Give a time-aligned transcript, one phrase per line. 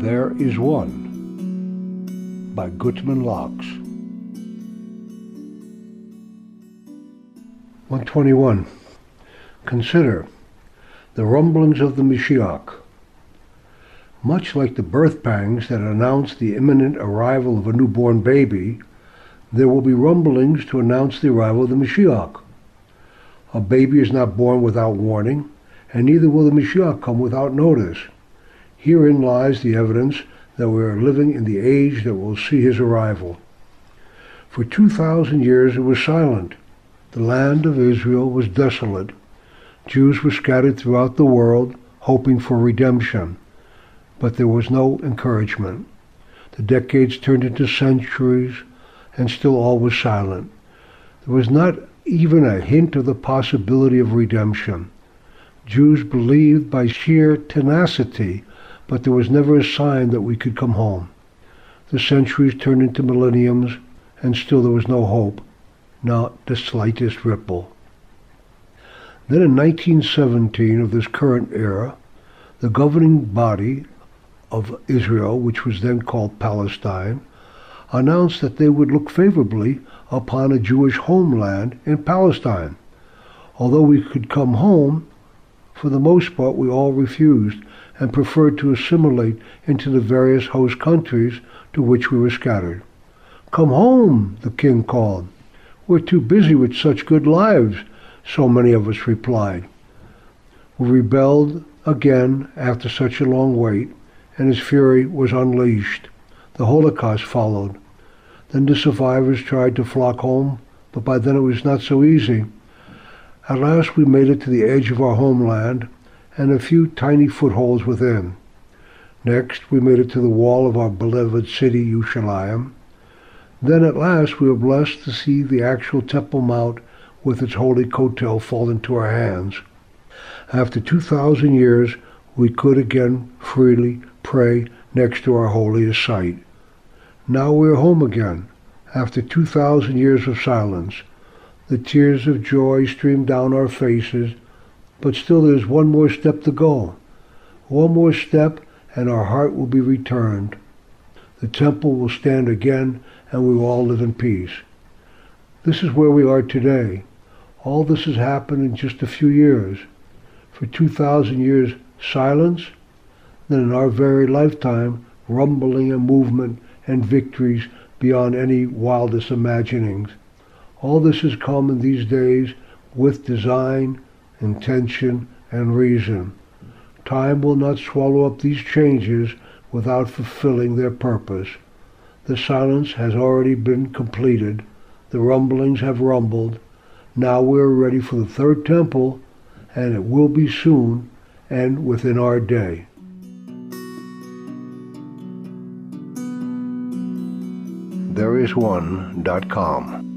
[0.00, 3.66] There is One by Gutman Locks.
[7.88, 8.64] 121.
[9.64, 10.28] Consider
[11.14, 12.74] the rumblings of the Mashiach.
[14.22, 18.78] Much like the birth pangs that announce the imminent arrival of a newborn baby,
[19.52, 22.40] there will be rumblings to announce the arrival of the Mashiach.
[23.52, 25.50] A baby is not born without warning,
[25.92, 27.98] and neither will the Mashiach come without notice.
[28.80, 30.22] Herein lies the evidence
[30.56, 33.38] that we are living in the age that will see his arrival.
[34.48, 36.54] For 2,000 years it was silent.
[37.10, 39.10] The land of Israel was desolate.
[39.86, 43.36] Jews were scattered throughout the world, hoping for redemption.
[44.20, 45.86] But there was no encouragement.
[46.52, 48.54] The decades turned into centuries,
[49.16, 50.50] and still all was silent.
[51.26, 54.90] There was not even a hint of the possibility of redemption.
[55.66, 58.44] Jews believed by sheer tenacity,
[58.88, 61.10] but there was never a sign that we could come home.
[61.90, 63.76] The centuries turned into millenniums,
[64.22, 65.40] and still there was no hope,
[66.02, 67.70] not the slightest ripple.
[69.28, 71.96] Then in 1917 of this current era,
[72.60, 73.84] the governing body
[74.50, 77.20] of Israel, which was then called Palestine,
[77.92, 79.80] announced that they would look favorably
[80.10, 82.76] upon a Jewish homeland in Palestine.
[83.58, 85.06] Although we could come home,
[85.78, 87.62] for the most part we all refused
[87.98, 91.40] and preferred to assimilate into the various host countries
[91.72, 92.82] to which we were scattered.
[93.52, 95.28] Come home, the king called.
[95.86, 97.76] We're too busy with such good lives,
[98.26, 99.68] so many of us replied.
[100.78, 103.88] We rebelled again after such a long wait,
[104.36, 106.08] and his fury was unleashed.
[106.54, 107.76] The Holocaust followed.
[108.50, 110.60] Then the survivors tried to flock home,
[110.92, 112.44] but by then it was not so easy.
[113.48, 115.88] At last we made it to the edge of our homeland
[116.36, 118.36] and a few tiny footholds within.
[119.24, 122.72] Next, we made it to the wall of our beloved city, Yerushalayim.
[123.62, 126.80] Then at last we were blessed to see the actual Temple Mount
[127.24, 129.62] with its holy Kotel fall into our hands.
[130.52, 131.96] After 2,000 years,
[132.36, 136.38] we could again freely pray next to our holiest site.
[137.26, 138.48] Now we are home again,
[138.94, 141.02] after 2,000 years of silence.
[141.68, 144.32] The tears of joy stream down our faces,
[145.02, 146.96] but still there's one more step to go.
[147.68, 148.60] One more step,
[148.94, 150.56] and our heart will be returned.
[151.40, 154.50] The temple will stand again, and we will all live in peace.
[155.64, 157.04] This is where we are today.
[157.64, 159.78] All this has happened in just a few years.
[160.52, 162.68] For 2,000 years, silence,
[163.50, 167.64] then in our very lifetime, rumbling and movement and victories
[167.98, 170.10] beyond any wildest imaginings.
[170.80, 172.54] All this is common these days
[172.94, 174.00] with design,
[174.40, 176.32] intention, and reason.
[177.04, 179.30] Time will not swallow up these changes
[179.72, 181.48] without fulfilling their purpose.
[182.26, 184.64] The silence has already been completed.
[185.10, 186.58] The rumblings have rumbled.
[187.16, 189.20] Now we are ready for the third temple,
[189.74, 191.10] and it will be soon
[191.50, 192.86] and within our day.
[198.18, 200.07] thereisone.com.